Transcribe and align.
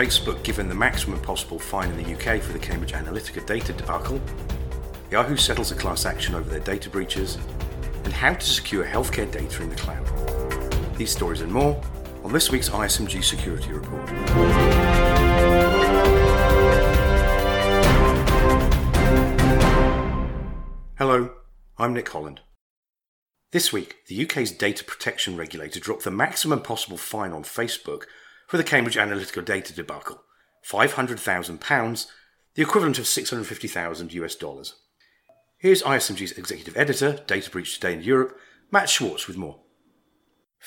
Facebook 0.00 0.42
given 0.42 0.66
the 0.66 0.74
maximum 0.74 1.20
possible 1.20 1.58
fine 1.58 1.90
in 1.90 1.96
the 2.02 2.14
UK 2.14 2.40
for 2.40 2.54
the 2.54 2.58
Cambridge 2.58 2.92
Analytica 2.94 3.44
data 3.44 3.74
debacle, 3.74 4.18
Yahoo 5.10 5.36
settles 5.36 5.72
a 5.72 5.74
class 5.74 6.06
action 6.06 6.34
over 6.34 6.48
their 6.48 6.60
data 6.60 6.88
breaches, 6.88 7.36
and 8.04 8.12
how 8.14 8.32
to 8.32 8.46
secure 8.46 8.82
healthcare 8.82 9.30
data 9.30 9.62
in 9.62 9.68
the 9.68 9.76
cloud. 9.76 10.06
These 10.96 11.10
stories 11.10 11.42
and 11.42 11.52
more 11.52 11.78
on 12.24 12.32
this 12.32 12.50
week's 12.50 12.70
ISMG 12.70 13.22
Security 13.22 13.72
Report. 13.72 14.08
Hello, 20.96 21.30
I'm 21.76 21.92
Nick 21.92 22.08
Holland. 22.08 22.40
This 23.52 23.70
week, 23.70 23.96
the 24.08 24.24
UK's 24.24 24.50
data 24.50 24.82
protection 24.82 25.36
regulator 25.36 25.78
dropped 25.78 26.04
the 26.04 26.10
maximum 26.10 26.62
possible 26.62 26.96
fine 26.96 27.32
on 27.32 27.42
Facebook 27.42 28.04
for 28.50 28.56
the 28.56 28.64
Cambridge 28.64 28.96
Analytica 28.96 29.44
data 29.44 29.72
debacle 29.72 30.24
£500,000, 30.68 32.06
the 32.56 32.62
equivalent 32.62 32.98
of 32.98 33.06
650,000 33.06 34.12
US 34.12 34.34
dollars. 34.34 34.74
Here's 35.56 35.84
ISMG's 35.84 36.32
executive 36.32 36.76
editor, 36.76 37.20
Data 37.28 37.48
Breach 37.48 37.74
Today 37.74 37.92
in 37.92 38.02
Europe, 38.02 38.36
Matt 38.72 38.88
Schwartz, 38.88 39.28
with 39.28 39.36
more. 39.36 39.60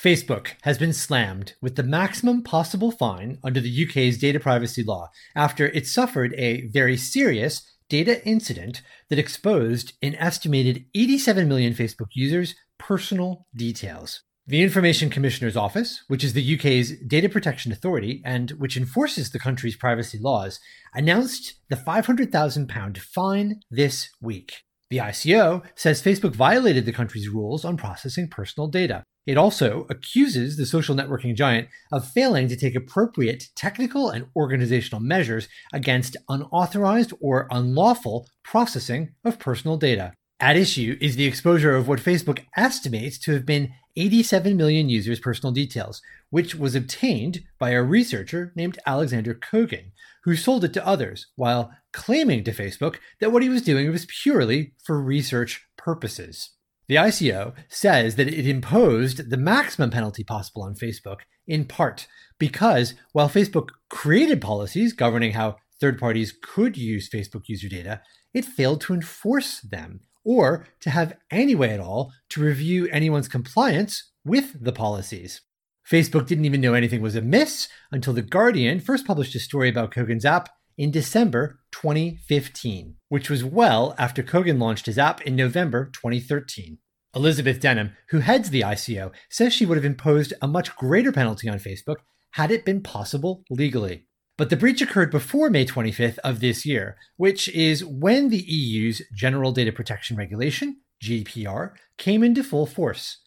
Facebook 0.02 0.52
has 0.62 0.78
been 0.78 0.94
slammed 0.94 1.56
with 1.62 1.76
the 1.76 1.84
maximum 1.84 2.42
possible 2.42 2.90
fine 2.90 3.38
under 3.44 3.60
the 3.60 3.86
UK's 3.86 4.18
data 4.18 4.40
privacy 4.40 4.82
law 4.82 5.10
after 5.36 5.68
it 5.68 5.86
suffered 5.86 6.34
a 6.36 6.68
very 6.68 6.96
serious 6.96 7.70
data 7.90 8.26
incident 8.26 8.82
that 9.10 9.20
exposed 9.20 9.92
an 10.02 10.16
estimated 10.16 10.86
87 10.96 11.50
million 11.50 11.74
Facebook 11.74 12.12
users' 12.14 12.56
personal 12.78 13.46
details. 13.54 14.22
The 14.46 14.62
Information 14.62 15.10
Commissioner's 15.10 15.56
Office, 15.56 16.04
which 16.10 16.22
is 16.22 16.34
the 16.34 16.56
UK's 16.56 17.00
data 17.08 17.30
protection 17.30 17.72
authority 17.72 18.22
and 18.26 18.52
which 18.52 18.76
enforces 18.76 19.32
the 19.32 19.40
country's 19.40 19.78
privacy 19.78 20.20
laws, 20.20 20.60
announced 20.94 21.54
the 21.70 21.78
£500,000 21.78 22.98
fine 22.98 23.62
this 23.72 24.10
week. 24.20 24.64
The 24.90 24.98
ICO 24.98 25.64
says 25.76 26.04
Facebook 26.04 26.36
violated 26.36 26.86
the 26.86 26.92
country's 26.92 27.30
rules 27.30 27.64
on 27.64 27.78
processing 27.78 28.28
personal 28.28 28.68
data. 28.68 29.06
It 29.26 29.38
also 29.38 29.88
accuses 29.90 30.58
the 30.58 30.66
social 30.66 30.94
networking 30.94 31.36
giant 31.36 31.70
of 31.94 32.06
failing 32.06 32.50
to 32.50 32.58
take 32.58 32.76
appropriate 32.76 33.46
technical 33.56 34.10
and 34.10 34.26
organizational 34.36 35.00
measures 35.00 35.48
against 35.72 36.18
unauthorized 36.28 37.14
or 37.22 37.48
unlawful 37.50 38.28
processing 38.44 39.14
of 39.24 39.40
personal 39.40 39.78
data. 39.78 40.12
At 40.40 40.58
issue 40.58 40.98
is 41.00 41.16
the 41.16 41.26
exposure 41.26 41.76
of 41.76 41.88
what 41.88 42.02
Facebook 42.02 42.44
estimates 42.58 43.18
to 43.20 43.34
have 43.34 43.46
been 43.46 43.74
87 43.96 44.58
million 44.58 44.90
users' 44.90 45.20
personal 45.20 45.54
details, 45.54 46.02
which 46.32 46.56
was 46.56 46.76
obtained 46.76 47.44
by 47.60 47.70
a 47.70 47.84
researcher 47.84 48.52
named 48.56 48.80
Alexander 48.86 49.34
Kogan, 49.36 49.92
who 50.24 50.36
sold 50.36 50.64
it 50.64 50.74
to 50.74 50.86
others 50.86 51.28
while 51.36 51.72
claiming 51.92 52.44
to 52.44 52.52
Facebook 52.52 52.98
that 53.20 53.32
what 53.32 53.44
he 53.44 53.50
was 53.50 53.62
doing 53.62 53.90
was 53.90 54.08
purely 54.08 54.74
for 54.84 55.02
research 55.02 55.66
purposes. 55.78 56.50
The 56.88 56.96
ICO 56.96 57.54
says 57.70 58.16
that 58.16 58.28
it 58.28 58.48
imposed 58.48 59.30
the 59.30 59.38
maximum 59.38 59.92
penalty 59.92 60.24
possible 60.24 60.64
on 60.64 60.76
Facebook 60.76 61.20
in 61.48 61.66
part 61.66 62.08
because 62.40 62.96
while 63.14 63.30
Facebook 63.30 63.70
created 63.90 64.42
policies 64.42 64.94
governing 64.94 65.34
how 65.34 65.58
third 65.80 66.00
parties 66.00 66.34
could 66.42 66.76
use 66.78 67.10
Facebook 67.10 67.44
user 67.48 67.70
data, 67.70 68.02
it 68.34 68.46
failed 68.46 68.82
to 68.82 68.94
enforce 68.94 69.62
them 69.62 70.02
or 70.24 70.66
to 70.82 70.90
have 70.90 71.18
any 71.32 71.56
way 71.56 71.70
at 71.72 71.80
all 71.80 72.12
to 72.30 72.42
review 72.42 72.88
anyone's 72.90 73.28
compliance 73.28 74.12
with 74.26 74.64
the 74.64 74.72
policies. 74.72 75.42
Facebook 75.90 76.28
didn't 76.28 76.46
even 76.46 76.62
know 76.62 76.74
anything 76.74 77.02
was 77.02 77.16
amiss 77.16 77.68
until 77.92 78.14
The 78.14 78.22
Guardian 78.22 78.80
first 78.80 79.06
published 79.06 79.36
a 79.36 79.40
story 79.40 79.70
about 79.70 79.92
Kogan's 79.92 80.26
app 80.26 80.50
in 80.78 80.92
December 80.92 81.60
2015, 81.72 82.96
which 83.10 83.30
was 83.30 83.44
well 83.44 83.94
after 83.98 84.24
Kogan 84.24 84.60
launched 84.60 84.86
his 84.86 84.98
app 84.98 85.22
in 85.22 85.36
November 85.36 85.90
2013. 85.94 86.78
Elizabeth 87.16 87.60
Denham, 87.60 87.92
who 88.10 88.20
heads 88.20 88.50
the 88.50 88.62
ICO, 88.62 89.12
says 89.30 89.54
she 89.54 89.66
would 89.66 89.78
have 89.78 89.86
imposed 89.86 90.34
a 90.42 90.48
much 90.48 90.76
greater 90.76 91.12
penalty 91.12 91.48
on 91.48 91.60
Facebook 91.60 91.98
had 92.32 92.50
it 92.50 92.66
been 92.66 92.82
possible 92.82 93.44
legally. 93.50 94.08
But 94.38 94.50
the 94.50 94.58
breach 94.58 94.82
occurred 94.82 95.12
before 95.12 95.50
May 95.50 95.66
25th 95.66 96.18
of 96.20 96.40
this 96.40 96.66
year, 96.66 96.98
which 97.18 97.48
is 97.50 97.86
when 97.86 98.30
the 98.30 98.44
EU's 98.48 99.04
General 99.14 99.52
Data 99.52 99.72
Protection 99.72 100.18
Regulation, 100.18 100.78
GDPR, 101.04 101.74
came 101.98 102.24
into 102.24 102.44
full 102.44 102.66
force. 102.66 103.20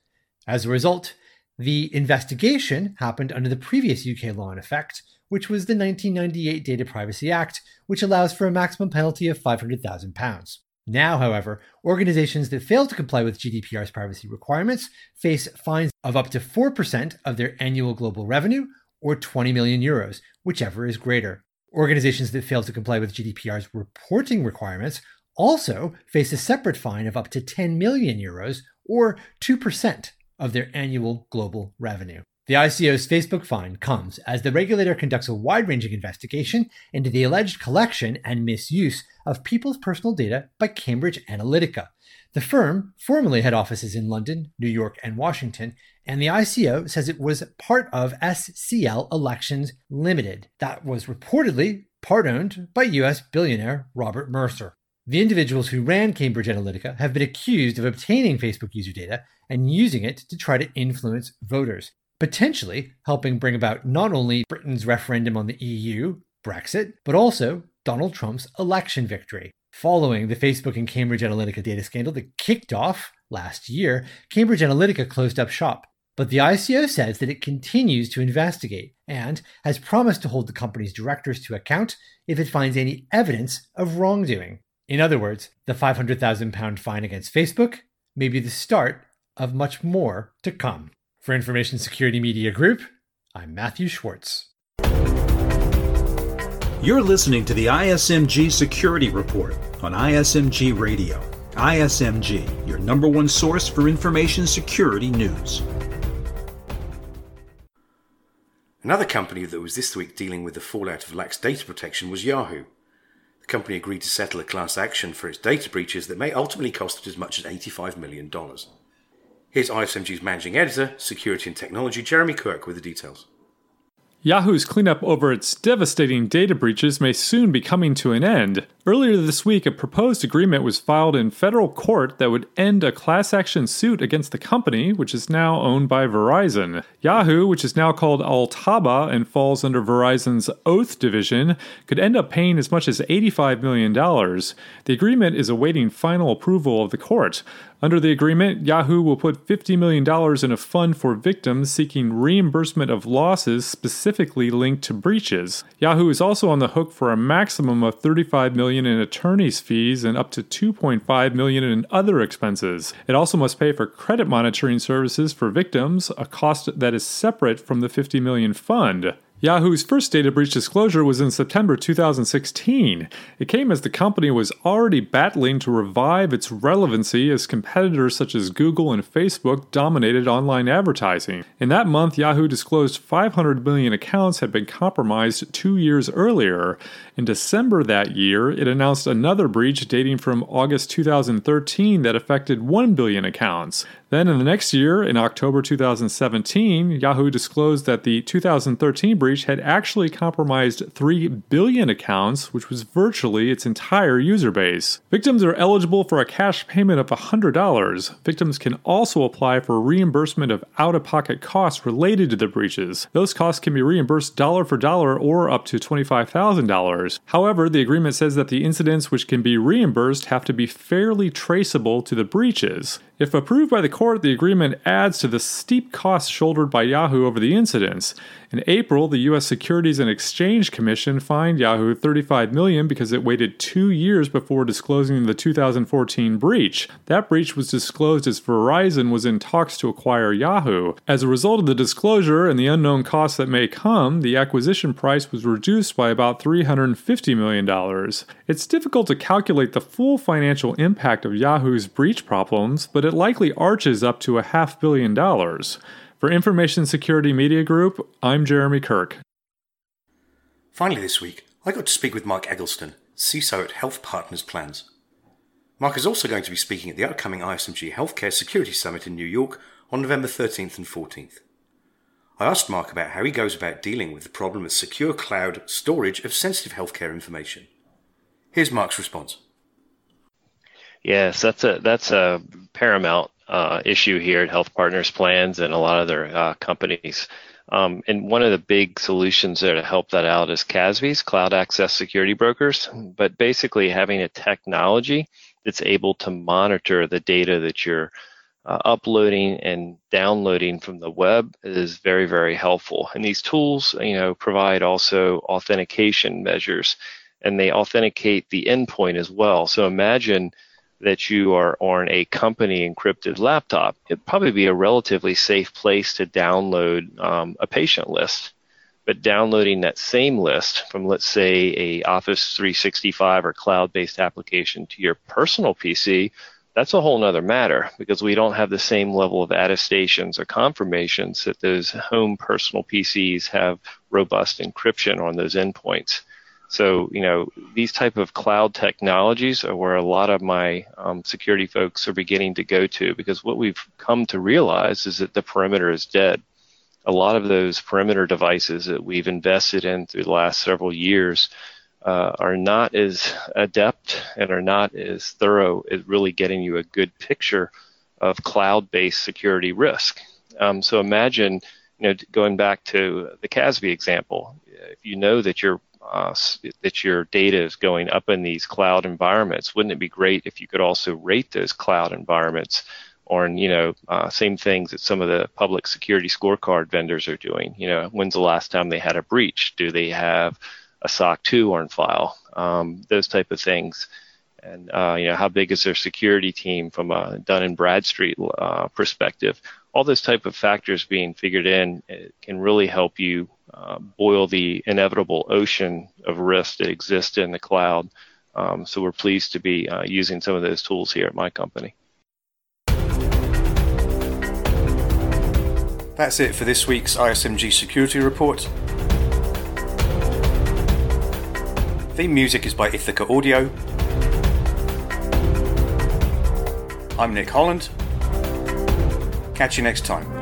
As 0.49 0.65
a 0.65 0.69
result, 0.69 1.15
the 1.59 1.95
investigation 1.95 2.97
happened 2.99 3.33
under 3.33 3.49
the 3.49 3.57
previous 3.57 4.07
UK 4.07 4.37
law 4.37 4.51
in 4.51 4.59
effect, 4.59 5.03
which 5.29 5.49
was 5.49 5.67
the 5.67 5.77
1998 5.77 6.65
Data 6.65 6.85
Privacy 6.85 7.31
Act, 7.31 7.61
which 7.87 8.03
allows 8.03 8.33
for 8.33 8.47
a 8.49 8.53
maximum 8.53 8.91
penalty 8.91 9.29
of 9.29 9.39
£500,000. 9.39 10.59
Now, 10.89 11.19
however, 11.19 11.61
organizations 11.85 12.51
that 12.51 12.63
fail 12.63 12.87
to 12.87 12.95
comply 12.95 13.23
with 13.23 13.39
GDPR's 13.39 13.91
privacy 13.91 14.29
requirements 14.29 14.89
face 15.17 15.49
fines 15.65 15.91
of 16.05 16.17
up 16.17 16.31
to 16.31 16.41
4% 16.41 17.17
of 17.25 17.37
their 17.37 17.57
annual 17.61 17.95
global 17.95 18.27
revenue 18.27 18.67
or 19.01 19.17
20 19.17 19.53
million 19.53 19.81
euros, 19.81 20.21
whichever 20.45 20.87
is 20.87 20.97
greater. 20.97 21.45
Organizations 21.73 22.33
that 22.33 22.45
fail 22.45 22.63
to 22.63 22.73
comply 22.73 22.99
with 22.99 23.15
GDPR's 23.15 23.69
reporting 23.75 24.45
requirements 24.45 25.01
also 25.37 25.95
face 26.11 26.33
a 26.33 26.37
separate 26.37 26.77
fine 26.77 27.07
of 27.07 27.17
up 27.17 27.29
to 27.29 27.41
10 27.41 27.79
million 27.79 28.19
euros 28.19 28.61
or 28.85 29.19
2% 29.41 30.11
of 30.39 30.53
their 30.53 30.71
annual 30.73 31.27
global 31.31 31.75
revenue. 31.79 32.23
The 32.47 32.55
ICO's 32.55 33.09
Facebook 33.09 33.45
fine 33.45 33.75
comes 33.75 34.19
as 34.19 34.43
the 34.43 34.53
regulator 34.53 34.95
conducts 34.95 35.27
a 35.27 35.35
wide 35.35 35.67
ranging 35.67 35.93
investigation 35.93 36.71
into 36.93 37.11
the 37.11 37.25
alleged 37.25 37.59
collection 37.59 38.19
and 38.25 38.45
misuse 38.45 39.03
of 39.27 39.43
people's 39.43 39.79
personal 39.79 40.15
data 40.15 40.49
by 40.61 40.69
Cambridge 40.69 41.27
Analytica. 41.27 41.89
The 42.35 42.41
firm 42.41 42.95
formerly 43.05 43.41
had 43.41 43.53
offices 43.53 43.97
in 43.97 44.09
London, 44.09 44.53
New 44.61 44.69
York, 44.69 44.97
and 45.03 45.17
Washington, 45.17 45.75
and 46.07 46.23
the 46.23 46.29
ICO 46.29 46.89
says 46.89 47.09
it 47.09 47.19
was 47.19 47.43
part 47.59 47.89
of 47.93 48.15
SCL 48.23 49.09
Elections 49.11 49.73
Limited, 49.91 50.49
that 50.61 50.85
was 50.85 51.07
reportedly 51.07 51.87
part 52.01 52.29
owned 52.29 52.69
by 52.73 52.85
US 52.85 53.23
billionaire 53.23 53.89
Robert 53.93 54.31
Mercer. 54.31 54.77
The 55.05 55.21
individuals 55.21 55.69
who 55.69 55.83
ran 55.83 56.13
Cambridge 56.13 56.47
Analytica 56.47 56.97
have 56.99 57.13
been 57.13 57.23
accused 57.23 57.77
of 57.81 57.85
obtaining 57.85 58.39
Facebook 58.39 58.71
user 58.73 58.93
data 58.93 59.25
and 59.51 59.73
using 59.73 60.05
it 60.05 60.19
to 60.29 60.37
try 60.37 60.59
to 60.59 60.73
influence 60.77 61.33
voters 61.43 61.91
potentially 62.19 62.93
helping 63.05 63.39
bring 63.39 63.55
about 63.55 63.87
not 63.87 64.13
only 64.13 64.45
Britain's 64.49 64.87
referendum 64.87 65.37
on 65.37 65.47
the 65.47 65.57
EU, 65.59 66.21
Brexit, 66.45 66.95
but 67.05 67.15
also 67.15 67.65
Donald 67.85 68.15
Trump's 68.15 68.47
election 68.59 69.07
victory. 69.07 69.51
Following 69.73 70.29
the 70.29 70.37
Facebook 70.37 70.77
and 70.77 70.89
Cambridge 70.89 71.21
Analytica 71.21 71.63
data 71.63 71.85
scandal 71.85 72.13
that 72.15 72.39
kicked 72.39 72.73
off 72.73 73.13
last 73.31 73.69
year, 73.69 74.07
Cambridge 74.31 74.61
Analytica 74.63 75.09
closed 75.09 75.39
up 75.39 75.51
shop. 75.51 75.87
But 76.17 76.31
the 76.31 76.39
ICO 76.39 76.89
says 76.89 77.19
that 77.19 77.29
it 77.29 77.43
continues 77.43 78.09
to 78.11 78.23
investigate 78.23 78.95
and 79.07 79.43
has 79.65 79.79
promised 79.79 80.23
to 80.23 80.29
hold 80.29 80.47
the 80.47 80.55
company's 80.55 80.95
directors 80.95 81.43
to 81.45 81.55
account 81.55 81.97
if 82.27 82.39
it 82.39 82.49
finds 82.49 82.77
any 82.77 83.07
evidence 83.13 83.69
of 83.77 83.99
wrongdoing. 83.99 84.61
In 84.89 85.01
other 85.01 85.19
words, 85.19 85.51
the 85.67 85.75
£500,000 85.75 86.79
fine 86.79 87.05
against 87.05 87.35
Facebook 87.35 87.81
may 88.15 88.29
be 88.29 88.41
the 88.41 88.49
start 88.49 89.03
of 89.37 89.55
much 89.55 89.85
more 89.85 90.33
to 90.43 90.53
come. 90.53 90.91
For 91.27 91.35
Information 91.35 91.77
Security 91.81 92.21
Media 92.21 92.53
Group, 92.53 92.83
I'm 93.35 93.53
Matthew 93.53 93.89
Schwartz. 93.89 94.51
You're 96.81 97.03
listening 97.03 97.45
to 97.47 97.53
the 97.53 97.67
ISMG 97.67 98.53
Security 98.53 99.09
Report 99.09 99.57
on 99.83 99.93
ISMG 99.93 100.79
Radio. 100.79 101.21
ISMG, 101.55 102.69
your 102.69 102.79
number 102.79 103.09
one 103.09 103.27
source 103.27 103.67
for 103.67 103.89
information 103.89 104.47
security 104.47 105.11
news. 105.11 105.63
Another 108.85 109.05
company 109.05 109.47
that 109.47 109.59
was 109.59 109.75
this 109.75 109.97
week 109.97 110.15
dealing 110.17 110.45
with 110.45 110.55
the 110.55 110.61
fallout 110.61 111.09
of 111.09 111.13
lax 111.13 111.37
data 111.37 111.67
protection 111.67 112.09
was 112.09 112.25
Yahoo. 112.25 112.67
The 113.41 113.47
company 113.47 113.77
agreed 113.77 114.03
to 114.03 114.09
settle 114.09 114.39
a 114.39 114.45
class 114.45 114.79
action 114.79 115.13
for 115.13 115.29
its 115.29 115.39
data 115.39 115.69
breaches 115.69 116.07
that 116.07 116.19
may 116.19 116.31
ultimately 116.31 116.71
cost 116.71 117.01
it 117.01 117.09
as 117.09 117.19
much 117.19 117.41
as 117.41 117.53
$85 117.53 117.97
million. 117.97 118.31
Here's 119.51 119.71
ISMG's 119.71 120.23
managing 120.23 120.57
editor, 120.57 120.95
security 120.99 121.49
and 121.49 121.57
technology, 121.57 122.03
Jeremy 122.03 122.35
Kirk, 122.35 122.67
with 122.67 122.77
the 122.77 122.83
details. 122.83 123.27
Yahoo's 124.23 124.65
cleanup 124.65 125.01
over 125.05 125.33
its 125.33 125.55
devastating 125.55 126.27
data 126.27 126.53
breaches 126.53 127.01
may 127.01 127.13
soon 127.13 127.53
be 127.53 127.61
coming 127.61 127.95
to 127.95 128.11
an 128.11 128.25
end. 128.25 128.67
Earlier 128.85 129.17
this 129.17 129.45
week, 129.45 129.67
a 129.67 129.71
proposed 129.71 130.25
agreement 130.25 130.65
was 130.65 130.81
filed 130.81 131.15
in 131.15 131.31
federal 131.31 131.69
court 131.69 132.19
that 132.19 132.31
would 132.31 132.49
end 132.57 132.83
a 132.83 132.91
class 132.91 133.33
action 133.33 133.69
suit 133.69 134.03
against 134.03 134.33
the 134.33 134.39
company, 134.39 134.93
which 134.93 135.15
is 135.15 135.31
now 135.31 135.61
owned 135.61 135.89
by 135.89 136.09
Verizon. 136.09 136.83
Yahoo, 137.01 137.47
which 137.47 137.65
is 137.65 137.77
now 137.77 137.93
called 137.93 138.21
Altaba 138.21 139.13
and 139.13 139.29
falls 139.29 139.63
under 139.63 139.81
Verizon's 139.81 140.51
Oath 140.65 140.99
division, 140.99 141.57
could 141.87 142.01
end 142.01 142.17
up 142.17 142.29
paying 142.29 142.59
as 142.59 142.73
much 142.73 142.89
as 142.89 143.01
$85 143.03 143.63
million. 143.63 143.93
The 143.93 144.93
agreement 144.93 145.37
is 145.37 145.49
awaiting 145.49 145.89
final 145.89 146.33
approval 146.33 146.83
of 146.83 146.91
the 146.91 146.99
court. 146.99 147.45
Under 147.83 148.01
the 148.01 148.11
agreement, 148.11 148.67
Yahoo 148.67 149.03
will 149.03 149.19
put 149.19 149.47
$50 149.47 149.79
million 149.79 150.05
in 150.43 150.53
a 150.53 150.57
fund 150.57 150.97
for 150.97 151.15
victims 151.15 151.71
seeking 151.71 152.11
reimbursement 152.13 152.91
of 152.91 153.05
losses 153.05 153.67
specifically 153.67 154.51
linked 154.51 154.83
to 154.85 154.95
breaches. 154.95 155.63
Yahoo 155.79 156.09
is 156.09 156.21
also 156.21 156.49
on 156.49 156.59
the 156.59 156.69
hook 156.69 156.91
for 156.91 157.13
a 157.13 157.19
maximum 157.19 157.83
of 157.83 158.01
35 158.01 158.57
million 158.57 158.87
in 158.87 158.99
attorney's 158.99 159.61
fees 159.61 160.05
and 160.05 160.17
up 160.17 160.31
to 160.31 160.43
2.5 160.43 161.35
million 161.35 161.65
in 161.65 161.85
other 161.91 162.23
expenses. 162.23 162.95
It 163.07 163.15
also 163.15 163.37
must 163.37 163.59
pay 163.59 163.73
for 163.73 163.87
credit 163.87 164.27
monitoring 164.27 164.79
services 164.79 165.35
for 165.35 165.51
victims, 165.51 166.11
a 166.17 166.25
cost 166.25 166.79
that 166.79 166.95
is 166.95 167.07
separate 167.07 167.61
from 167.61 167.81
the 167.81 167.91
50 167.91 168.21
million 168.21 168.55
fund. 168.55 169.15
Yahoo's 169.39 169.83
first 169.83 170.13
data 170.13 170.33
breach 170.33 170.51
disclosure 170.51 171.05
was 171.05 171.21
in 171.21 171.31
September 171.31 171.77
2016. 171.77 173.07
It 173.39 173.49
came 173.49 173.71
as 173.71 173.83
the 173.83 173.91
company 173.91 174.31
was 174.31 174.51
already 174.65 175.01
battling 175.01 175.59
to 175.59 175.71
revive 175.71 176.33
its 176.33 176.51
relevancy 176.51 177.31
as 177.31 177.47
competitors 177.47 178.17
such 178.17 178.35
as 178.35 178.49
Google 178.49 178.95
and 178.95 179.03
Facebook 179.03 179.71
dominated 179.71 180.27
online 180.27 180.69
advertising. 180.69 181.45
In 181.61 181.69
that 181.69 181.87
month, 181.87 182.17
Yahoo 182.17 182.49
disclosed 182.49 182.97
500 182.97 183.63
million 183.63 183.93
accounts 183.93 184.41
had 184.41 184.51
been 184.51 184.65
compromised 184.65 185.53
two 185.53 185.77
years 185.77 186.09
earlier. 186.09 186.79
In 187.15 187.27
December 187.27 187.85
that 187.85 188.17
year, 188.17 188.51
it 188.51 188.67
announced 188.67 189.07
another 189.07 189.49
breach 189.49 189.87
dating 189.87 190.17
from 190.17 190.45
August 190.45 190.91
2013 190.93 192.01
that 192.01 192.17
affected 192.17 192.63
1 192.63 192.95
billion 192.95 193.27
accounts. 193.27 193.85
Then, 194.09 194.29
in 194.29 194.39
the 194.39 194.45
next 194.45 194.73
year, 194.73 195.03
in 195.03 195.17
October 195.17 195.63
2017, 195.63 196.93
Yahoo 196.93 197.29
disclosed 197.29 197.87
that 197.87 198.05
the 198.05 198.23
2013 198.23 199.19
breach 199.19 199.47
had 199.47 199.59
actually 199.59 200.09
compromised 200.09 200.93
3 200.93 201.27
billion 201.27 201.91
accounts, 201.91 202.55
which 202.55 202.71
was 202.71 202.85
virtually 202.85 203.51
its 203.51 203.67
entire 203.67 204.21
user 204.21 204.53
base. 204.53 205.01
Victims 205.11 205.43
are 205.43 205.55
eligible 205.55 206.05
for 206.05 206.21
a 206.21 206.25
cash 206.25 206.65
payment 206.69 207.01
of 207.01 207.09
$100. 207.09 208.25
Victims 208.25 208.59
can 208.59 208.75
also 208.85 209.25
apply 209.25 209.59
for 209.59 209.81
reimbursement 209.81 210.53
of 210.53 210.63
out 210.79 210.95
of 210.95 211.03
pocket 211.03 211.41
costs 211.41 211.85
related 211.85 212.31
to 212.31 212.37
the 212.37 212.47
breaches. 212.47 213.09
Those 213.13 213.35
costs 213.35 213.59
can 213.59 213.75
be 213.75 213.83
reimbursed 213.83 214.37
dollar 214.37 214.65
for 214.65 214.77
dollar 214.77 215.19
or 215.19 215.51
up 215.51 215.65
to 215.65 215.79
$25,000. 215.79 217.19
However, 217.27 217.69
the 217.69 217.81
agreement 217.81 218.15
says 218.15 218.37
that 218.37 218.49
the 218.49 218.65
incidents 218.65 219.11
which 219.11 219.27
can 219.27 219.43
be 219.43 219.59
reimbursed 219.59 220.27
have 220.27 220.45
to 220.45 220.53
be 220.53 220.69
fairly 220.69 221.29
traceable 221.29 222.03
to 222.03 222.15
the 222.15 222.25
breaches. 222.25 223.01
If 223.19 223.33
approved 223.33 223.71
by 223.71 223.81
the 223.81 223.89
court, 223.89 224.21
the 224.21 224.33
agreement 224.33 224.75
adds 224.85 225.19
to 225.21 225.29
the 225.29 225.41
steep 225.41 225.91
costs 225.91 226.29
shouldered 226.29 226.69
by 226.69 226.83
Yahoo 226.83 227.25
over 227.25 227.41
the 227.41 227.55
incidents. 227.55 228.15
In 228.53 228.63
April, 228.67 229.09
the 229.09 229.19
U.S. 229.31 229.47
Securities 229.47 229.99
and 229.99 230.09
Exchange 230.09 230.71
Commission 230.71 231.19
fined 231.19 231.59
Yahoo 231.59 231.95
35 231.95 232.53
million 232.53 232.87
because 232.87 233.13
it 233.13 233.25
waited 233.25 233.59
two 233.59 233.91
years 233.91 234.29
before 234.29 234.67
disclosing 234.67 235.25
the 235.25 235.35
2014 235.35 236.37
breach. 236.37 236.89
That 237.07 237.29
breach 237.29 237.57
was 237.57 237.71
disclosed 237.71 238.27
as 238.27 238.39
Verizon 238.39 239.11
was 239.11 239.25
in 239.25 239.39
talks 239.39 239.79
to 239.79 239.89
acquire 239.89 240.33
Yahoo. 240.33 240.93
As 241.09 241.23
a 241.23 241.29
result 241.29 241.61
of 241.61 241.67
the 241.67 241.75
disclosure 241.75 242.47
and 242.47 242.59
the 242.59 242.67
unknown 242.67 243.03
costs 243.03 243.39
that 243.39 243.49
may 243.49 243.67
come, 243.67 244.21
the 244.21 244.37
acquisition 244.37 244.93
price 244.93 245.33
was 245.33 245.47
reduced 245.47 245.97
by 245.97 246.11
about 246.11 246.41
$350 246.41 247.37
million. 247.37 248.13
It's 248.47 248.67
difficult 248.67 249.07
to 249.07 249.17
calculate 249.17 249.73
the 249.73 249.81
full 249.81 250.19
financial 250.19 250.75
impact 250.75 251.25
of 251.25 251.35
Yahoo's 251.35 251.89
breach 251.89 252.27
problems, 252.27 252.87
but 252.87 253.06
it 253.07 253.15
likely 253.15 253.53
arches 253.55 254.05
up 254.05 254.21
to 254.21 254.39
a 254.39 254.43
half 254.43 254.81
billion 254.81 255.15
dollars. 255.15 255.79
For 256.19 256.31
Information 256.31 256.87
Security 256.87 257.33
Media 257.33 257.63
Group, 257.63 258.09
I'm 258.23 258.45
Jeremy 258.45 258.81
Kirk. 258.81 259.19
Finally, 260.73 261.03
this 261.03 261.21
week, 261.21 261.47
I 261.65 261.73
got 261.73 261.87
to 261.87 261.93
speak 261.93 262.15
with 262.15 262.27
Mark 262.27 262.51
Eggleston, 262.51 262.95
CISO 263.17 263.65
at 263.65 263.73
Health 263.73 264.03
Partners 264.03 264.43
Plans. 264.43 264.91
Mark 265.79 265.97
is 265.97 266.07
also 266.07 266.27
going 266.27 266.43
to 266.43 266.51
be 266.51 266.57
speaking 266.57 266.91
at 266.91 266.97
the 266.97 267.05
upcoming 267.05 267.41
ISMG 267.41 267.93
Healthcare 267.93 268.33
Security 268.33 268.73
Summit 268.73 269.07
in 269.07 269.15
New 269.15 269.27
York 269.27 269.61
on 269.91 270.01
November 270.01 270.27
13th 270.27 270.79
and 270.79 270.87
14th. 270.87 271.41
I 272.39 272.47
asked 272.47 272.69
Mark 272.71 272.93
about 272.93 273.11
how 273.11 273.25
he 273.25 273.31
goes 273.31 273.55
about 273.55 273.83
dealing 273.83 274.13
with 274.13 274.23
the 274.23 274.31
problem 274.31 274.65
of 274.65 274.73
secure 274.73 275.13
cloud 275.13 275.63
storage 275.67 276.25
of 276.25 276.35
sensitive 276.35 276.73
healthcare 276.73 277.13
information. 277.13 277.67
Here's 278.53 278.73
Mark's 278.73 278.99
response. 278.99 279.39
Yes, 281.07 281.41
that's 281.41 281.63
a 281.63 281.79
that's 281.79 282.11
a 282.11 282.43
paramount 282.73 283.31
uh, 283.47 283.81
issue 283.85 284.19
here 284.19 284.43
at 284.43 284.51
Health 284.51 284.75
Partners 284.75 285.09
Plans 285.09 285.61
and 285.61 285.73
a 285.73 285.79
lot 285.79 286.01
of 286.01 286.09
their 286.09 286.37
uh, 286.37 286.55
companies. 286.55 287.29
Um, 287.71 288.03
and 288.09 288.29
one 288.29 288.43
of 288.43 288.51
the 288.51 288.59
big 288.59 288.99
solutions 288.99 289.61
there 289.61 289.77
to 289.77 289.85
help 289.85 290.11
that 290.11 290.25
out 290.25 290.51
is 290.51 290.65
CASBs, 290.65 291.25
Cloud 291.25 291.53
Access 291.53 291.93
Security 291.93 292.33
Brokers. 292.33 292.89
But 292.93 293.39
basically, 293.39 293.89
having 293.89 294.21
a 294.21 294.29
technology 294.29 295.29
that's 295.65 295.81
able 295.83 296.15
to 296.15 296.31
monitor 296.33 297.07
the 297.07 297.21
data 297.21 297.61
that 297.61 297.87
you're 297.87 298.11
uh, 298.65 298.79
uploading 298.85 299.61
and 299.61 299.99
downloading 300.11 300.81
from 300.81 300.99
the 300.99 301.11
web 301.11 301.55
is 301.63 301.99
very, 301.99 302.27
very 302.27 302.57
helpful. 302.57 303.11
And 303.15 303.25
these 303.25 303.43
tools, 303.43 303.95
you 304.01 304.15
know, 304.15 304.35
provide 304.35 304.83
also 304.83 305.39
authentication 305.39 306.43
measures, 306.43 306.97
and 307.43 307.61
they 307.61 307.71
authenticate 307.71 308.51
the 308.51 308.65
endpoint 308.69 309.15
as 309.15 309.31
well. 309.31 309.69
So 309.69 309.87
imagine 309.87 310.51
that 311.01 311.29
you 311.29 311.55
are 311.55 311.77
on 311.81 312.09
a 312.11 312.25
company 312.27 312.89
encrypted 312.89 313.39
laptop, 313.39 313.97
it'd 314.09 314.25
probably 314.27 314.53
be 314.53 314.67
a 314.67 314.75
relatively 314.75 315.35
safe 315.35 315.75
place 315.75 316.15
to 316.15 316.27
download 316.27 317.19
um, 317.21 317.57
a 317.61 317.67
patient 317.67 318.09
list. 318.09 318.53
But 319.05 319.23
downloading 319.23 319.83
that 319.83 319.99
same 319.99 320.39
list 320.39 320.91
from, 320.91 321.07
let's 321.07 321.27
say, 321.27 321.75
a 321.77 322.03
Office 322.03 322.57
365 322.57 323.45
or 323.45 323.53
cloud-based 323.53 324.19
application 324.19 324.87
to 324.87 325.03
your 325.03 325.15
personal 325.15 325.75
PC, 325.77 326.33
that's 326.75 326.93
a 326.93 327.01
whole 327.01 327.19
nother 327.19 327.41
matter 327.41 327.91
because 327.99 328.21
we 328.21 328.35
don't 328.35 328.53
have 328.53 328.69
the 328.69 328.79
same 328.79 329.15
level 329.15 329.43
of 329.43 329.51
attestations 329.51 330.39
or 330.39 330.45
confirmations 330.45 331.45
that 331.45 331.61
those 331.61 331.91
home 331.91 332.37
personal 332.37 332.85
PCs 332.85 333.49
have 333.49 333.79
robust 334.11 334.61
encryption 334.61 335.21
on 335.21 335.37
those 335.37 335.55
endpoints. 335.55 336.21
So, 336.69 337.09
you 337.13 337.23
know, 337.23 337.49
these 337.75 337.93
type 337.93 338.17
of 338.17 338.35
cloud 338.35 338.75
technologies 338.75 339.65
are 339.65 339.77
where 339.77 339.95
a 339.95 340.03
lot 340.03 340.31
of 340.31 340.43
my 340.43 340.87
um, 340.99 341.23
security 341.25 341.67
folks 341.67 342.09
are 342.09 342.13
beginning 342.13 342.55
to 342.55 342.65
go 342.65 342.87
to 342.89 343.15
because 343.15 343.45
what 343.45 343.57
we've 343.57 343.81
come 343.99 344.27
to 344.27 344.41
realize 344.41 345.07
is 345.07 345.19
that 345.19 345.33
the 345.33 345.43
perimeter 345.43 345.91
is 345.91 346.07
dead. 346.07 346.43
A 347.05 347.13
lot 347.13 347.37
of 347.37 347.47
those 347.47 347.81
perimeter 347.81 348.27
devices 348.27 348.87
that 348.87 349.05
we've 349.05 349.29
invested 349.29 349.85
in 349.85 350.07
through 350.07 350.25
the 350.25 350.31
last 350.31 350.61
several 350.61 350.93
years 350.93 351.49
uh, 352.03 352.33
are 352.39 352.57
not 352.57 352.95
as 352.95 353.33
adept 353.55 354.23
and 354.37 354.51
are 354.51 354.63
not 354.63 354.95
as 354.95 355.31
thorough 355.31 355.85
at 355.91 356.07
really 356.09 356.33
getting 356.33 356.63
you 356.63 356.77
a 356.77 356.83
good 356.83 357.17
picture 357.19 357.71
of 358.21 358.43
cloud-based 358.43 359.23
security 359.23 359.73
risk. 359.73 360.21
Um, 360.59 360.83
so 360.83 361.01
imagine, 361.01 361.61
you 361.99 362.09
know, 362.09 362.15
going 362.33 362.57
back 362.57 362.83
to 362.85 363.31
the 363.41 363.49
CASB 363.49 363.91
example, 363.93 364.57
if 364.67 364.99
you 365.05 365.17
know 365.17 365.43
that 365.43 365.63
your 365.63 365.81
uh, 366.11 366.35
that 366.83 367.05
your 367.05 367.25
data 367.25 367.63
is 367.63 367.77
going 367.77 368.11
up 368.11 368.29
in 368.29 368.43
these 368.43 368.67
cloud 368.67 369.07
environments. 369.07 369.75
Wouldn't 369.75 369.93
it 369.93 369.99
be 369.99 370.09
great 370.09 370.43
if 370.45 370.61
you 370.61 370.69
could 370.69 370.81
also 370.81 371.15
rate 371.17 371.51
those 371.51 371.73
cloud 371.73 372.13
environments 372.13 372.85
on, 373.27 373.59
you 373.59 373.69
know, 373.69 373.95
uh, 374.09 374.29
same 374.29 374.57
things 374.57 374.91
that 374.91 375.01
some 375.01 375.21
of 375.21 375.29
the 375.29 375.49
public 375.57 375.87
security 375.87 376.29
scorecard 376.29 376.91
vendors 376.91 377.29
are 377.29 377.37
doing? 377.37 377.75
You 377.77 377.89
know, 377.89 378.09
when's 378.13 378.35
the 378.35 378.41
last 378.41 378.71
time 378.71 378.89
they 378.89 378.99
had 378.99 379.17
a 379.17 379.23
breach? 379.23 379.75
Do 379.77 379.91
they 379.91 380.11
have 380.11 380.59
a 381.03 381.09
SOC 381.09 381.43
2 381.43 381.75
on 381.75 381.89
file? 381.89 382.39
Um, 382.55 383.03
those 383.09 383.29
type 383.29 383.51
of 383.51 383.61
things. 383.61 384.09
And, 384.63 384.91
uh, 384.93 385.17
you 385.19 385.27
know, 385.29 385.37
how 385.37 385.49
big 385.49 385.71
is 385.71 385.85
their 385.85 385.95
security 385.95 386.51
team 386.53 386.91
from 386.91 387.11
a 387.11 387.39
Dun 387.39 387.63
and 387.63 387.77
Bradstreet 387.77 388.37
uh, 388.59 388.89
perspective? 388.89 389.61
All 389.93 390.03
those 390.03 390.23
type 390.23 390.47
of 390.47 390.57
factors 390.57 391.05
being 391.05 391.35
figured 391.35 391.67
in 391.67 392.03
can 392.43 392.59
really 392.59 392.87
help 392.87 393.19
you 393.19 393.49
uh, 393.77 393.99
boil 393.99 394.47
the 394.47 394.83
inevitable 394.87 395.47
ocean 395.51 396.09
of 396.27 396.39
risk 396.39 396.79
that 396.79 396.89
exists 396.89 397.37
in 397.37 397.51
the 397.51 397.59
cloud. 397.59 398.09
Um, 398.55 398.87
so 398.87 399.03
we're 399.03 399.13
pleased 399.13 399.53
to 399.53 399.61
be 399.61 399.89
uh, 399.89 400.03
using 400.05 400.41
some 400.41 400.55
of 400.57 400.63
those 400.63 400.83
tools 400.83 401.13
here 401.13 401.27
at 401.27 401.35
my 401.35 401.51
company. 401.51 401.95
That's 406.17 406.41
it 406.41 406.55
for 406.55 406.65
this 406.65 406.87
week's 406.89 407.17
ISMG 407.17 407.71
Security 407.71 408.21
Report. 408.21 408.61
Theme 412.17 412.33
music 412.33 412.65
is 412.65 412.73
by 412.73 412.89
Ithaca 412.89 413.31
Audio. 413.31 413.71
I'm 417.19 417.35
Nick 417.35 417.51
Holland. 417.51 417.91
Catch 419.55 419.77
you 419.77 419.83
next 419.83 420.07
time. 420.07 420.36